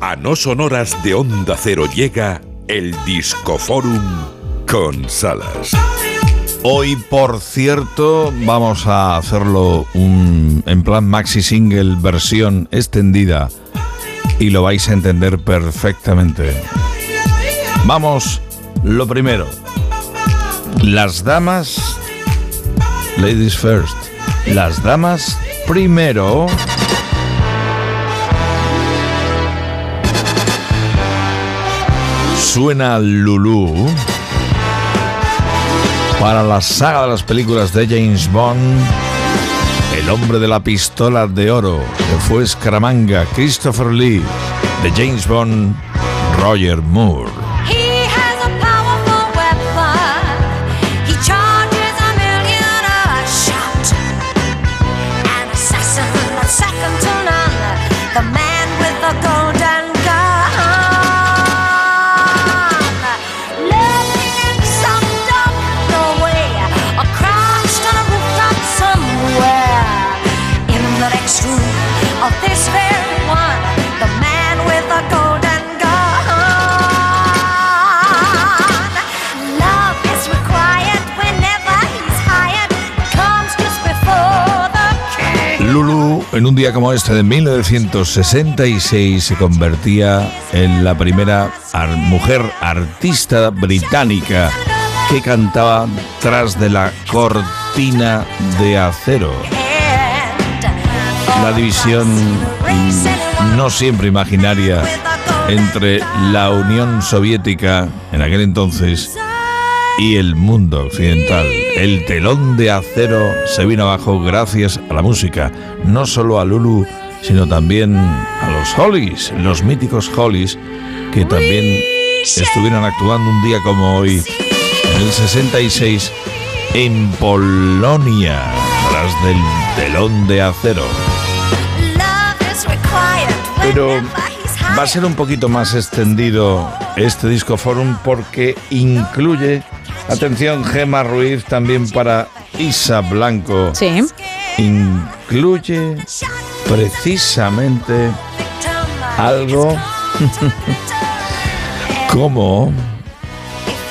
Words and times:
A 0.00 0.14
no 0.14 0.36
sonoras 0.36 1.02
de 1.02 1.14
Onda 1.14 1.56
Cero 1.56 1.86
llega 1.92 2.40
el 2.68 2.94
Discoforum 3.04 4.00
con 4.70 5.10
Salas. 5.10 5.72
Hoy, 6.62 6.94
por 6.94 7.40
cierto, 7.40 8.32
vamos 8.44 8.86
a 8.86 9.16
hacerlo 9.16 9.86
en 9.94 10.82
plan 10.84 11.04
maxi 11.04 11.42
single 11.42 11.96
versión 12.00 12.68
extendida 12.70 13.48
y 14.38 14.50
lo 14.50 14.62
vais 14.62 14.88
a 14.88 14.92
entender 14.92 15.38
perfectamente. 15.40 16.54
Vamos, 17.84 18.40
lo 18.84 19.04
primero. 19.06 19.48
Las 20.80 21.24
damas, 21.24 21.98
ladies 23.16 23.56
first. 23.56 23.96
Las 24.46 24.80
damas 24.82 25.36
primero. 25.66 26.46
Suena 32.54 32.98
Lulu 32.98 33.86
para 36.18 36.42
la 36.42 36.62
saga 36.62 37.02
de 37.02 37.08
las 37.08 37.22
películas 37.22 37.74
de 37.74 37.86
James 37.86 38.32
Bond. 38.32 38.80
El 39.98 40.08
hombre 40.08 40.38
de 40.38 40.48
la 40.48 40.58
pistola 40.58 41.26
de 41.26 41.50
oro, 41.50 41.78
que 41.98 42.16
fue 42.26 42.46
Scaramanga, 42.46 43.26
Christopher 43.34 43.88
Lee, 43.88 44.22
de 44.82 44.90
James 44.92 45.28
Bond, 45.28 45.76
Roger 46.40 46.80
Moore. 46.80 47.47
En 86.38 86.46
un 86.46 86.54
día 86.54 86.72
como 86.72 86.92
este 86.92 87.12
de 87.14 87.24
1966 87.24 89.24
se 89.24 89.34
convertía 89.34 90.32
en 90.52 90.84
la 90.84 90.96
primera 90.96 91.50
mujer 91.96 92.40
artista 92.60 93.50
británica 93.50 94.48
que 95.10 95.20
cantaba 95.20 95.88
tras 96.20 96.60
de 96.60 96.70
la 96.70 96.92
cortina 97.10 98.24
de 98.60 98.78
acero. 98.78 99.32
La 101.42 101.50
división 101.52 102.06
no 103.56 103.68
siempre 103.68 104.06
imaginaria 104.06 104.84
entre 105.48 105.98
la 106.30 106.50
Unión 106.50 107.02
Soviética 107.02 107.88
en 108.12 108.22
aquel 108.22 108.42
entonces 108.42 109.18
y 109.98 110.16
el 110.16 110.36
mundo 110.36 110.84
occidental. 110.84 111.46
El 111.76 112.04
telón 112.06 112.56
de 112.56 112.70
acero 112.70 113.20
se 113.46 113.66
vino 113.66 113.82
abajo 113.82 114.20
gracias 114.20 114.80
a 114.88 114.94
la 114.94 115.02
música, 115.02 115.52
no 115.84 116.06
solo 116.06 116.40
a 116.40 116.44
Lulu, 116.44 116.86
sino 117.20 117.46
también 117.46 117.96
a 117.96 118.50
los 118.50 118.78
Hollies, 118.78 119.32
los 119.38 119.62
míticos 119.62 120.10
Hollies, 120.16 120.56
que 121.12 121.24
también 121.24 121.82
estuvieron 122.22 122.84
actuando 122.84 123.28
un 123.28 123.42
día 123.42 123.60
como 123.62 123.98
hoy, 123.98 124.22
en 124.94 125.02
el 125.02 125.10
66, 125.10 126.12
en 126.74 127.10
Polonia, 127.18 128.42
tras 128.90 129.24
del 129.24 129.36
telón 129.76 130.28
de 130.28 130.42
acero. 130.42 130.84
Pero 133.60 134.00
va 134.78 134.82
a 134.82 134.86
ser 134.86 135.04
un 135.04 135.14
poquito 135.14 135.48
más 135.48 135.74
extendido 135.74 136.72
este 136.96 137.28
disco 137.28 137.56
forum 137.56 137.96
porque 138.04 138.56
incluye 138.70 139.62
Atención, 140.08 140.64
Gema 140.64 141.02
Ruiz, 141.02 141.44
también 141.44 141.88
para 141.90 142.28
Isa 142.58 143.00
Blanco. 143.00 143.72
Sí. 143.74 144.02
Incluye 144.56 145.96
precisamente 146.66 148.10
algo 149.18 149.76
como 152.12 152.72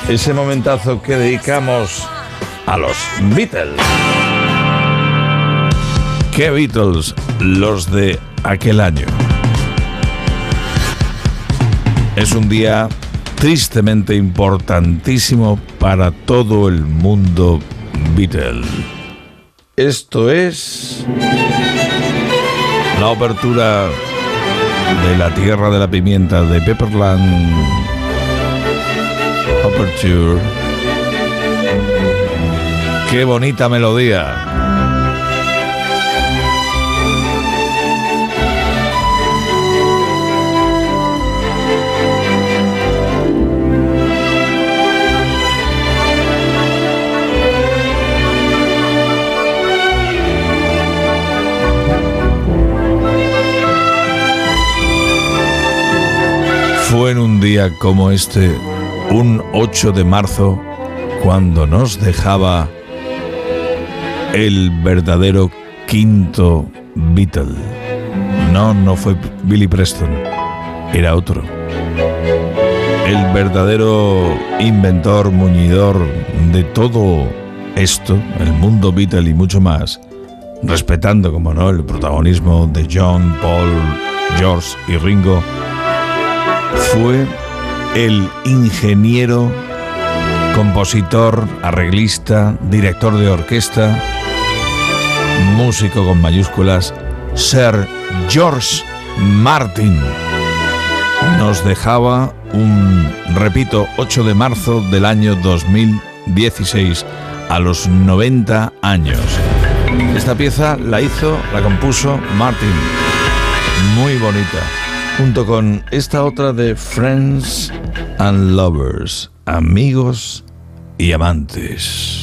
ese 0.09 0.33
momentazo 0.33 1.01
que 1.01 1.15
dedicamos 1.15 2.07
a 2.65 2.77
los 2.77 2.97
Beatles. 3.35 3.79
¿Qué 6.35 6.49
Beatles? 6.49 7.13
Los 7.39 7.91
de 7.91 8.19
aquel 8.43 8.79
año. 8.79 9.05
Es 12.15 12.31
un 12.31 12.49
día 12.49 12.89
tristemente 13.37 14.15
importantísimo 14.15 15.59
para 15.79 16.11
todo 16.11 16.67
el 16.67 16.81
mundo 16.81 17.59
Beatle. 18.15 18.63
Esto 19.75 20.31
es 20.31 21.05
la 22.99 23.11
apertura 23.11 23.89
de 25.07 25.17
la 25.17 25.33
Tierra 25.35 25.69
de 25.69 25.79
la 25.79 25.89
Pimienta 25.89 26.41
de 26.41 26.59
Pepperland 26.61 27.53
Aperture. 29.63 30.41
Qué 33.11 33.23
bonita 33.23 33.69
melodía. 33.69 34.66
Como 57.79 58.11
este, 58.11 58.55
un 59.09 59.41
8 59.53 59.91
de 59.91 60.03
marzo, 60.03 60.61
cuando 61.23 61.65
nos 61.65 61.99
dejaba 61.99 62.67
el 64.33 64.69
verdadero 64.83 65.49
quinto 65.87 66.67
Beatle. 66.93 67.55
No, 68.51 68.75
no 68.75 68.95
fue 68.95 69.15
Billy 69.43 69.67
Preston, 69.67 70.09
era 70.93 71.15
otro. 71.15 71.41
El 73.07 73.33
verdadero 73.33 74.37
inventor, 74.59 75.31
muñidor 75.31 75.97
de 76.51 76.63
todo 76.63 77.25
esto, 77.75 78.19
el 78.39 78.53
mundo 78.53 78.91
Beatle 78.91 79.31
y 79.31 79.33
mucho 79.33 79.59
más, 79.59 79.99
respetando, 80.61 81.33
como 81.33 81.55
no, 81.55 81.71
el 81.71 81.83
protagonismo 81.83 82.67
de 82.67 82.87
John, 82.91 83.35
Paul, 83.41 83.71
George 84.37 84.77
y 84.87 84.97
Ringo 84.97 85.41
fue 86.93 87.25
el 87.95 88.29
ingeniero, 88.45 89.51
compositor, 90.55 91.47
arreglista, 91.61 92.55
director 92.69 93.17
de 93.17 93.29
orquesta, 93.29 94.01
músico 95.55 96.05
con 96.05 96.21
mayúsculas, 96.21 96.93
Sir 97.35 97.87
George 98.29 98.83
Martin. 99.19 99.99
Nos 101.37 101.63
dejaba 101.63 102.33
un, 102.53 103.07
repito, 103.35 103.87
8 103.97 104.23
de 104.23 104.33
marzo 104.33 104.81
del 104.89 105.05
año 105.05 105.35
2016, 105.35 107.05
a 107.49 107.59
los 107.59 107.87
90 107.87 108.73
años. 108.81 109.21
Esta 110.15 110.35
pieza 110.35 110.77
la 110.77 111.01
hizo, 111.01 111.37
la 111.53 111.61
compuso 111.61 112.19
Martin. 112.37 112.73
Muy 113.95 114.17
bonita 114.17 114.86
junto 115.17 115.45
con 115.45 115.83
esta 115.91 116.23
otra 116.23 116.53
de 116.53 116.75
Friends 116.75 117.71
and 118.19 118.55
Lovers, 118.55 119.31
amigos 119.45 120.43
y 120.99 121.11
amantes. 121.11 122.16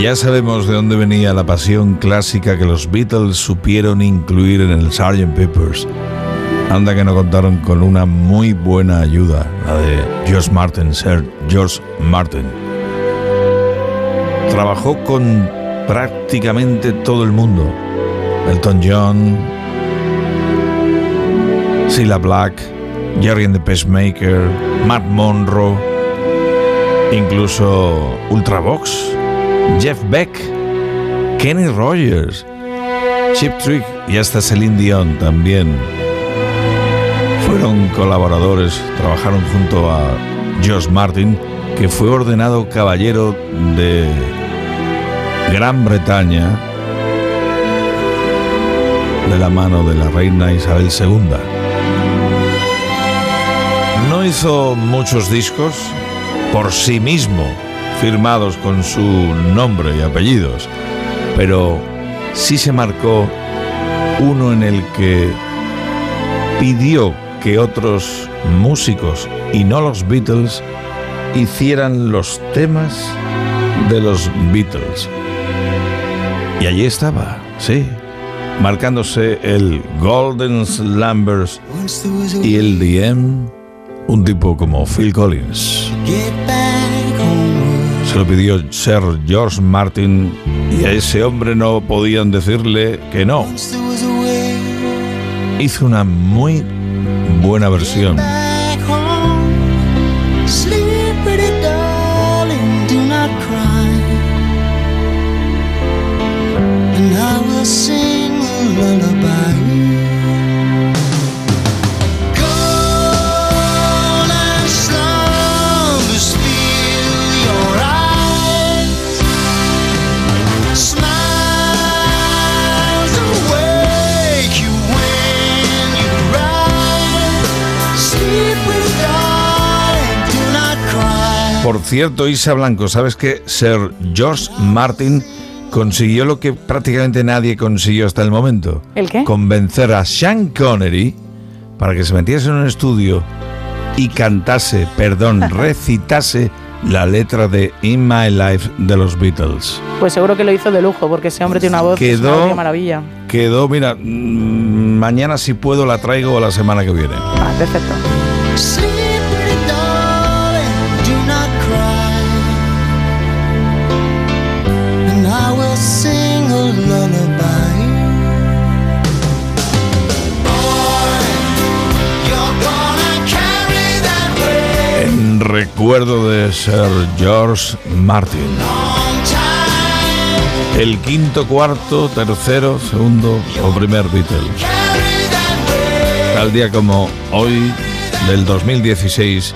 Ya 0.00 0.16
sabemos 0.16 0.66
de 0.66 0.72
dónde 0.72 0.96
venía 0.96 1.34
la 1.34 1.44
pasión 1.44 1.96
clásica 1.96 2.56
que 2.56 2.64
los 2.64 2.90
Beatles 2.90 3.36
supieron 3.36 4.00
incluir 4.00 4.62
en 4.62 4.70
el 4.70 4.90
Sgt. 4.90 5.34
Peppers. 5.36 5.86
Anda 6.70 6.94
que 6.94 7.04
no 7.04 7.14
contaron 7.14 7.58
con 7.58 7.82
una 7.82 8.06
muy 8.06 8.54
buena 8.54 9.00
ayuda, 9.00 9.46
la 9.66 9.76
de 9.76 9.98
George 10.24 10.50
Martin, 10.52 10.94
Sir 10.94 11.30
George 11.50 11.82
Martin. 12.00 12.46
Trabajó 14.48 14.96
con 15.04 15.46
prácticamente 15.86 16.92
todo 16.92 17.22
el 17.22 17.32
mundo. 17.32 17.70
Elton 18.48 18.80
John, 18.82 19.36
Cilla 21.90 22.16
Black, 22.16 22.54
Jerry 23.20 23.44
and 23.44 23.54
the 23.54 23.60
Pacemaker, 23.60 24.48
Matt 24.86 25.04
Monroe, 25.04 25.76
incluso 27.12 28.16
Ultravox, 28.30 29.19
Jeff 29.78 29.98
Beck, 30.10 30.30
Kenny 31.38 31.66
Rogers, 31.68 32.46
Chip 33.34 33.56
Trick 33.58 33.84
y 34.08 34.16
hasta 34.16 34.40
Celine 34.40 34.76
Dion 34.76 35.18
también 35.18 35.76
fueron 37.46 37.88
colaboradores, 37.88 38.80
trabajaron 38.96 39.42
junto 39.52 39.90
a 39.90 40.16
George 40.62 40.88
Martin, 40.88 41.38
que 41.76 41.88
fue 41.88 42.08
ordenado 42.08 42.68
caballero 42.68 43.36
de 43.76 44.08
Gran 45.52 45.84
Bretaña 45.84 46.58
de 49.28 49.38
la 49.38 49.48
mano 49.48 49.88
de 49.88 49.94
la 49.94 50.08
reina 50.10 50.52
Isabel 50.52 50.88
II. 50.88 51.18
No 54.08 54.24
hizo 54.24 54.74
muchos 54.76 55.30
discos 55.30 55.74
por 56.52 56.72
sí 56.72 57.00
mismo, 57.00 57.44
firmados 58.00 58.56
con 58.58 58.82
su 58.82 59.02
nombre 59.54 59.94
y 59.96 60.00
apellidos, 60.00 60.66
pero 61.36 61.78
sí 62.32 62.56
se 62.56 62.72
marcó 62.72 63.28
uno 64.20 64.52
en 64.52 64.62
el 64.62 64.82
que 64.96 65.30
pidió 66.58 67.14
que 67.42 67.58
otros 67.58 68.28
músicos 68.58 69.28
y 69.52 69.64
no 69.64 69.82
los 69.82 70.06
Beatles 70.08 70.62
hicieran 71.34 72.10
los 72.10 72.40
temas 72.54 73.12
de 73.90 74.00
los 74.00 74.30
Beatles. 74.50 75.08
Y 76.60 76.66
allí 76.66 76.86
estaba, 76.86 77.38
sí, 77.58 77.86
marcándose 78.62 79.38
el 79.42 79.82
Golden 80.00 80.64
Slumbers 80.64 81.60
y 82.42 82.56
el 82.56 82.78
DM, 82.78 83.46
un 84.06 84.24
tipo 84.24 84.56
como 84.56 84.86
Phil 84.86 85.12
Collins. 85.12 85.92
Se 88.10 88.18
lo 88.18 88.26
pidió 88.26 88.60
Sir 88.72 89.20
George 89.24 89.60
Martin 89.60 90.32
y 90.76 90.84
a 90.84 90.90
ese 90.90 91.22
hombre 91.22 91.54
no 91.54 91.80
podían 91.80 92.32
decirle 92.32 92.98
que 93.12 93.24
no. 93.24 93.46
Hizo 95.60 95.86
una 95.86 96.02
muy 96.02 96.64
buena 97.40 97.68
versión. 97.68 98.16
Cierto, 131.90 132.28
Isa 132.28 132.54
Blanco, 132.54 132.86
¿sabes 132.86 133.16
que 133.16 133.42
Sir 133.46 133.92
George 134.14 134.48
Martin 134.60 135.24
consiguió 135.72 136.24
lo 136.24 136.38
que 136.38 136.52
prácticamente 136.52 137.24
nadie 137.24 137.56
consiguió 137.56 138.06
hasta 138.06 138.22
el 138.22 138.30
momento? 138.30 138.80
¿El 138.94 139.10
qué? 139.10 139.24
Convencer 139.24 139.92
a 139.92 140.04
Sean 140.04 140.50
Connery 140.50 141.16
para 141.80 141.92
que 141.96 142.04
se 142.04 142.14
metiese 142.14 142.46
en 142.46 142.54
un 142.54 142.66
estudio 142.68 143.24
y 143.96 144.06
cantase, 144.06 144.86
perdón, 144.96 145.40
recitase 145.50 146.52
la 146.88 147.06
letra 147.06 147.48
de 147.48 147.74
In 147.82 148.06
My 148.06 148.30
Life 148.30 148.70
de 148.78 148.96
los 148.96 149.18
Beatles. 149.18 149.82
Pues 149.98 150.12
seguro 150.12 150.36
que 150.36 150.44
lo 150.44 150.52
hizo 150.52 150.70
de 150.70 150.80
lujo, 150.80 151.08
porque 151.08 151.26
ese 151.26 151.44
hombre 151.44 151.58
tiene 151.58 151.74
una 151.74 151.82
voz 151.82 151.98
quedó, 151.98 152.44
una 152.44 152.54
maravilla. 152.54 153.02
Quedó, 153.26 153.68
mira, 153.68 153.96
mm, 153.96 154.96
mañana 154.96 155.36
si 155.38 155.54
puedo 155.54 155.84
la 155.86 155.98
traigo 155.98 156.34
o 156.34 156.40
la 156.40 156.52
semana 156.52 156.84
que 156.84 156.92
viene. 156.92 157.14
Ah, 157.16 157.52
perfecto. 157.58 158.99
En 175.02 175.40
recuerdo 175.40 176.28
de 176.28 176.52
Sir 176.52 177.08
George 177.18 177.76
Martin. 177.96 178.56
El 180.78 180.98
quinto, 180.98 181.46
cuarto, 181.46 182.08
tercero, 182.08 182.78
segundo 182.78 183.38
o 183.62 183.70
primer 183.74 184.08
Beatle. 184.08 184.38
Tal 186.34 186.52
día 186.52 186.70
como 186.70 187.08
hoy, 187.32 187.72
del 188.28 188.44
2016, 188.44 189.52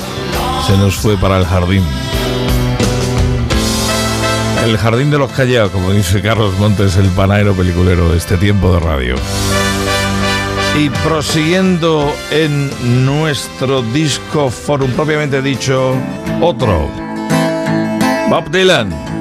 se 0.67 0.79
nos 0.79 0.95
fue 0.97 1.17
para 1.19 1.37
el 1.37 1.45
jardín. 1.45 1.85
El 4.65 4.79
jardín 4.79 5.11
de 5.11 5.19
los 5.19 5.31
callados, 5.31 5.71
como 5.71 5.91
dice 5.91 6.23
Carlos 6.23 6.59
Montes, 6.59 6.97
el 6.97 7.09
panadero 7.09 7.55
peliculero 7.55 8.09
de 8.09 8.17
este 8.17 8.39
tiempo 8.39 8.73
de 8.73 8.81
radio. 8.81 9.15
Y 10.79 10.89
prosiguiendo 10.89 12.11
en 12.31 12.71
nuestro 13.05 13.83
disco 13.83 14.49
forum 14.49 14.91
propiamente 14.93 15.43
dicho, 15.43 15.95
otro. 16.41 16.89
Bob 18.31 18.51
Dylan. 18.51 19.14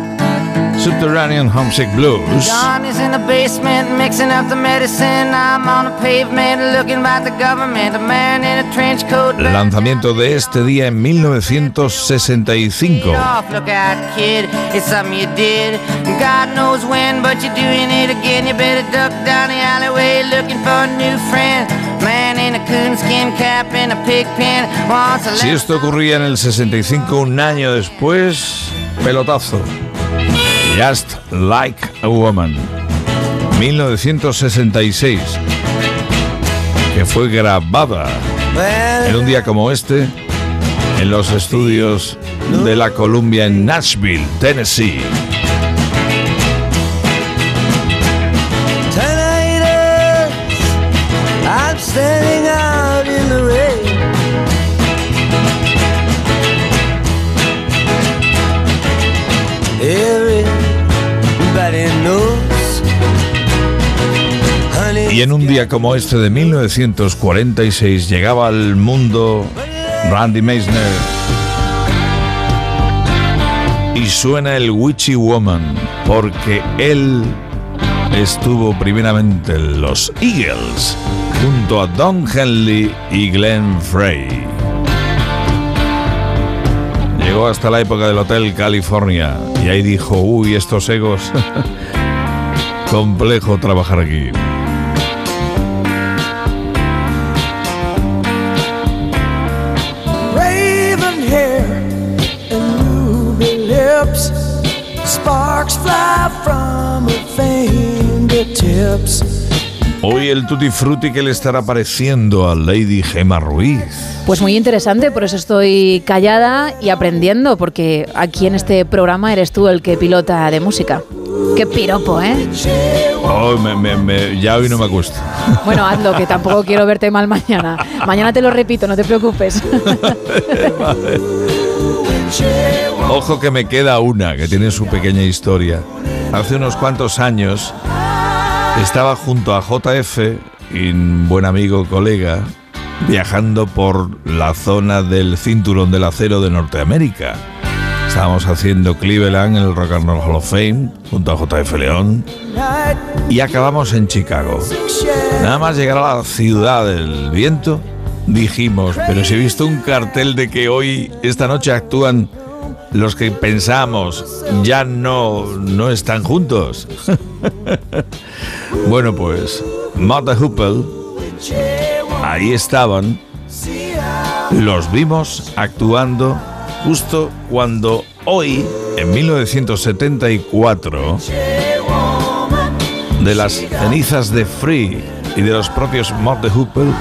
Subterranean 0.84 1.48
Homesick 1.48 1.88
Blues. 1.96 2.46
John 2.46 2.84
is 2.84 3.00
in 3.00 3.12
the 3.12 3.20
basement 3.26 3.90
mixing 3.98 4.30
up 4.30 4.50
the 4.50 4.56
medicine. 4.58 5.32
I'm 5.32 5.66
on 5.66 5.86
the 5.86 5.92
pavement 6.04 6.60
looking 6.76 7.00
about 7.00 7.24
the 7.24 7.32
government. 7.40 7.96
A 7.96 8.00
man 8.00 8.44
in 8.44 8.66
a 8.66 8.70
trench 8.74 9.08
coat. 9.08 9.38
Lanzamiento 9.40 10.14
de 10.14 10.36
este 10.36 10.62
día 10.66 10.88
en 10.88 11.02
1965. 11.02 13.06
Look 13.54 13.70
out, 13.70 13.96
kid, 14.18 14.50
it's 14.76 14.86
something 14.88 15.14
you 15.14 15.28
did. 15.38 15.80
God 16.20 16.50
knows 16.54 16.84
when, 16.84 17.22
but 17.24 17.42
you're 17.42 17.56
doing 17.56 17.90
it 17.90 18.10
again. 18.12 18.46
You 18.46 18.54
better 18.54 18.84
duck 18.92 19.14
down 19.24 19.48
the 19.48 19.56
alleyway 19.64 20.24
looking 20.28 20.60
for 20.68 20.84
a 20.84 20.88
new 20.98 21.18
friend. 21.32 21.70
Man 22.04 22.38
in 22.38 22.56
a 22.60 22.64
coonskin 22.68 23.32
cap 23.38 23.74
and 23.74 23.94
a 23.94 23.96
pig 24.04 24.28
pen. 24.36 24.68
Si 25.38 25.50
esto 25.50 25.78
ocurría 25.78 26.18
en 26.18 26.24
el 26.24 26.38
65, 26.38 27.22
un 27.22 27.40
año 27.40 27.72
después, 27.72 28.68
pelotazo. 29.02 29.62
Just 30.76 31.18
Like 31.32 31.78
a 32.02 32.08
Woman, 32.08 32.56
1966, 33.60 35.20
que 36.96 37.06
fue 37.06 37.30
grabada 37.30 38.08
en 39.08 39.16
un 39.16 39.26
día 39.26 39.44
como 39.44 39.70
este 39.72 40.08
en 41.00 41.12
los 41.12 41.32
estudios 41.32 42.18
de 42.66 42.76
la 42.76 42.90
Columbia 42.90 43.46
en 43.46 43.66
Nashville, 43.66 44.26
Tennessee. 44.40 45.02
Y 65.14 65.22
en 65.22 65.32
un 65.32 65.46
día 65.46 65.68
como 65.68 65.94
este 65.94 66.18
de 66.18 66.32
1946 66.32 68.10
llegaba 68.10 68.48
al 68.48 68.76
mundo 68.76 69.46
Randy 70.10 70.42
Meisner 70.42 70.92
y 73.94 74.08
suena 74.08 74.58
el 74.58 74.72
Witchy 74.72 75.14
Woman 75.14 75.76
porque 76.08 76.64
él 76.80 77.24
estuvo 78.18 78.76
primeramente 78.80 79.54
en 79.54 79.82
los 79.82 80.12
Eagles 80.20 80.98
junto 81.44 81.82
a 81.84 81.86
Don 81.86 82.26
Henley 82.28 82.92
y 83.12 83.30
Glenn 83.30 83.80
Frey. 83.84 84.28
Llegó 87.24 87.46
hasta 87.46 87.70
la 87.70 87.82
época 87.82 88.08
del 88.08 88.18
Hotel 88.18 88.52
California 88.56 89.38
y 89.64 89.70
ahí 89.70 89.84
dijo, 89.84 90.20
uy, 90.20 90.56
estos 90.56 90.90
egos, 90.90 91.32
complejo 92.90 93.60
trabajar 93.60 94.00
aquí. 94.00 94.32
Sparks 105.70 105.78
fly 105.78 106.30
from 106.44 107.08
her 107.08 107.26
fingertips. 107.36 109.24
Hoy 110.02 110.28
el 110.30 110.46
tutti 110.48 110.70
frutti 110.70 111.14
que 111.14 111.22
le 111.24 111.32
estará 111.32 111.62
pareciendo 111.62 112.50
a 112.50 112.56
Lady 112.56 113.02
Gemma 113.02 113.40
Ruiz. 113.40 113.80
Pues 114.26 114.42
muy 114.42 114.58
interesante, 114.58 115.12
por 115.12 115.24
eso 115.24 115.38
estoy 115.38 116.04
callada 116.06 116.74
y 116.82 116.90
aprendiendo, 116.90 117.56
porque 117.56 118.10
aquí 118.14 118.48
en 118.48 118.56
este 118.56 118.84
programa 118.84 119.32
eres 119.32 119.54
tú 119.54 119.68
el 119.70 119.82
que 119.82 119.96
pilota 119.96 120.52
de 120.52 120.60
música. 120.60 121.02
Qué 121.56 121.66
piropo, 121.66 122.22
¿eh? 122.22 122.50
Oh, 123.24 123.58
me- 123.58 123.76
me- 123.76 123.96
me- 123.96 124.42
ya 124.42 124.58
hoy 124.58 124.68
no 124.68 124.78
me 124.78 124.86
acuesto. 124.86 125.16
Bueno, 125.64 125.86
hazlo, 125.86 126.14
que 126.16 126.26
tampoco 126.26 126.64
quiero 126.66 126.86
verte 126.86 127.10
mal 127.10 127.28
mañana. 127.28 127.78
Mañana 128.06 128.34
te 128.34 128.42
lo 128.42 128.50
repito, 128.52 128.88
no 128.88 128.96
te 128.98 129.04
preocupes. 129.06 129.62
Ojo 133.10 133.40
que 133.40 133.52
me 133.52 133.66
queda 133.66 134.00
una 134.00 134.36
que 134.36 134.48
tiene 134.48 134.72
su 134.72 134.88
pequeña 134.88 135.22
historia. 135.22 135.82
Hace 136.32 136.56
unos 136.56 136.76
cuantos 136.76 137.20
años 137.20 137.74
estaba 138.82 139.16
junto 139.16 139.56
a 139.56 139.62
JF 139.62 140.18
un 140.74 141.28
buen 141.30 141.46
amigo 141.46 141.86
colega 141.86 142.44
viajando 143.08 143.68
por 143.68 144.10
la 144.26 144.54
zona 144.54 145.04
del 145.04 145.38
cinturón 145.38 145.92
del 145.92 146.04
acero 146.06 146.42
de 146.42 146.50
Norteamérica. 146.50 147.36
Estábamos 148.08 148.48
haciendo 148.48 148.98
Cleveland 148.98 149.58
el 149.58 149.76
Rock 149.76 149.92
and 149.92 150.06
Roll 150.06 150.20
Hall 150.20 150.36
of 150.36 150.50
Fame 150.50 150.92
junto 151.10 151.32
a 151.32 151.36
JF 151.36 151.74
León 151.74 152.26
y 153.30 153.40
acabamos 153.40 153.94
en 153.94 154.08
Chicago. 154.08 154.60
Nada 155.42 155.60
más 155.60 155.78
llegar 155.78 155.98
a 155.98 156.18
la 156.18 156.24
ciudad 156.24 156.86
del 156.86 157.32
viento, 157.32 157.80
dijimos, 158.28 158.96
pero 159.08 159.24
si 159.24 159.34
he 159.34 159.38
visto 159.38 159.66
un 159.66 159.82
cartel 159.82 160.36
de 160.36 160.50
que 160.50 160.70
hoy, 160.70 161.12
esta 161.22 161.48
noche 161.48 161.72
actúan 161.72 162.30
los 162.92 163.16
que 163.16 163.32
pensamos 163.32 164.44
ya 164.64 164.84
no, 164.84 165.46
no 165.58 165.90
están 165.90 166.24
juntos. 166.24 166.88
bueno, 168.88 169.16
pues, 169.16 169.64
Martha 169.96 170.36
Hoople, 170.36 170.84
ahí 172.24 172.54
estaban, 172.54 173.20
los 174.52 174.92
vimos 174.92 175.52
actuando 175.56 176.40
justo 176.84 177.30
cuando 177.50 178.04
hoy, 178.26 178.66
en 178.98 179.12
1974, 179.12 181.18
de 183.22 183.36
las 183.36 183.54
cenizas 183.54 184.32
de 184.32 184.46
Free 184.46 185.04
y 185.36 185.42
de 185.42 185.52
los 185.52 185.70
propios 185.70 186.14
de 186.42 186.50
Hoople 186.50 186.92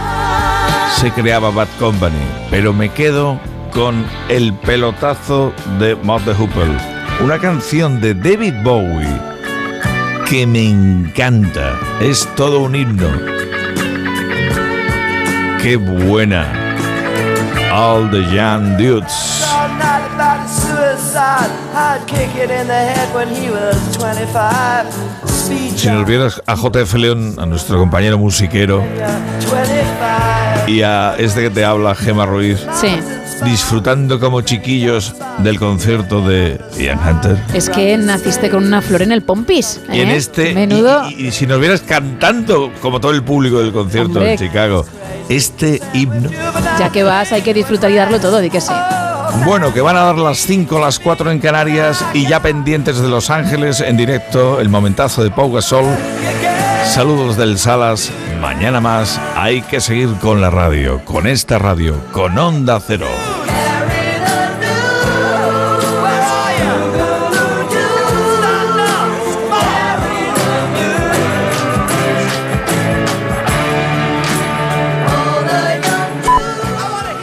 se 0.96 1.10
creaba 1.10 1.50
Bad 1.50 1.68
Company, 1.78 2.14
pero 2.50 2.72
me 2.72 2.88
quedo 2.88 3.38
con 3.72 4.04
el 4.28 4.52
pelotazo 4.54 5.52
de 5.78 5.94
de 5.94 6.34
Hoople, 6.34 6.76
una 7.24 7.38
canción 7.38 8.00
de 8.00 8.14
David 8.14 8.54
Bowie 8.62 9.32
que 10.28 10.46
me 10.46 10.68
encanta, 10.68 11.78
es 12.00 12.26
todo 12.36 12.60
un 12.60 12.74
himno. 12.74 13.08
Qué 15.62 15.76
buena. 15.76 16.46
All 17.72 18.10
the 18.10 18.22
Young 18.34 18.76
Dudes. 18.76 19.42
All 19.52 19.68
night 19.78 20.02
about 20.14 20.42
his 20.42 20.50
suicide. 20.62 21.50
I'd 21.74 22.06
kick 22.06 22.34
it 22.36 22.50
in 22.50 22.66
the 22.66 22.72
head 22.72 23.14
when 23.14 23.28
he 23.28 23.50
was 23.50 23.76
25. 23.96 24.86
Speed 25.26 25.76
Si 25.76 25.88
nos 25.88 26.06
vieras 26.06 26.42
a 26.46 26.54
JF 26.54 26.94
León, 26.94 27.36
a 27.38 27.46
nuestro 27.46 27.78
compañero 27.78 28.18
musiquero, 28.18 28.80
25. 28.80 30.41
Y 30.66 30.82
a 30.82 31.14
este 31.18 31.42
que 31.42 31.50
te 31.50 31.64
habla, 31.64 31.94
Gemma 31.94 32.26
Ruiz, 32.26 32.58
Sí. 32.80 32.88
disfrutando 33.44 34.20
como 34.20 34.40
chiquillos 34.42 35.14
del 35.38 35.58
concierto 35.58 36.20
de 36.26 36.60
Ian 36.78 36.98
Hunter. 37.06 37.36
Es 37.54 37.68
que 37.68 37.96
naciste 37.98 38.50
con 38.50 38.64
una 38.64 38.80
flor 38.82 39.02
en 39.02 39.12
el 39.12 39.22
pompis. 39.22 39.80
Y 39.92 40.00
en 40.00 40.10
¿eh? 40.10 40.16
este, 40.16 40.54
Menudo. 40.54 41.08
y, 41.10 41.24
y- 41.24 41.26
y 41.28 41.30
si 41.32 41.46
nos 41.46 41.58
vieras 41.60 41.82
cantando 41.86 42.72
como 42.80 43.00
todo 43.00 43.12
el 43.12 43.22
público 43.22 43.60
del 43.60 43.72
concierto 43.72 44.10
Hombre. 44.18 44.32
en 44.32 44.38
Chicago, 44.38 44.84
este 45.28 45.80
himno, 45.94 46.30
Ya 46.78 46.90
que 46.90 47.02
vas, 47.02 47.32
hay 47.32 47.42
que 47.42 47.54
disfrutar 47.54 47.90
y 47.90 47.94
darlo 47.96 48.20
todo, 48.20 48.40
di 48.40 48.50
que 48.50 48.60
sí. 48.60 48.72
Bueno, 49.44 49.72
que 49.72 49.80
van 49.80 49.96
a 49.96 50.04
dar 50.04 50.18
las 50.18 50.38
5, 50.38 50.78
las 50.78 50.98
4 50.98 51.30
en 51.30 51.38
Canarias 51.38 52.04
y 52.14 52.26
ya 52.26 52.40
pendientes 52.40 52.98
de 52.98 53.08
Los 53.08 53.30
Ángeles 53.30 53.80
en 53.80 53.96
directo, 53.96 54.60
el 54.60 54.68
momentazo 54.68 55.22
de 55.24 55.30
Pau 55.30 55.52
Gasol. 55.52 55.86
Saludos 56.86 57.36
del 57.36 57.58
Salas, 57.58 58.10
mañana 58.40 58.80
más, 58.80 59.20
hay 59.36 59.62
que 59.62 59.80
seguir 59.80 60.14
con 60.20 60.40
la 60.40 60.50
radio, 60.50 61.04
con 61.04 61.26
esta 61.26 61.58
radio, 61.58 61.96
con 62.12 62.36
Onda 62.38 62.80
Cero. 62.80 63.06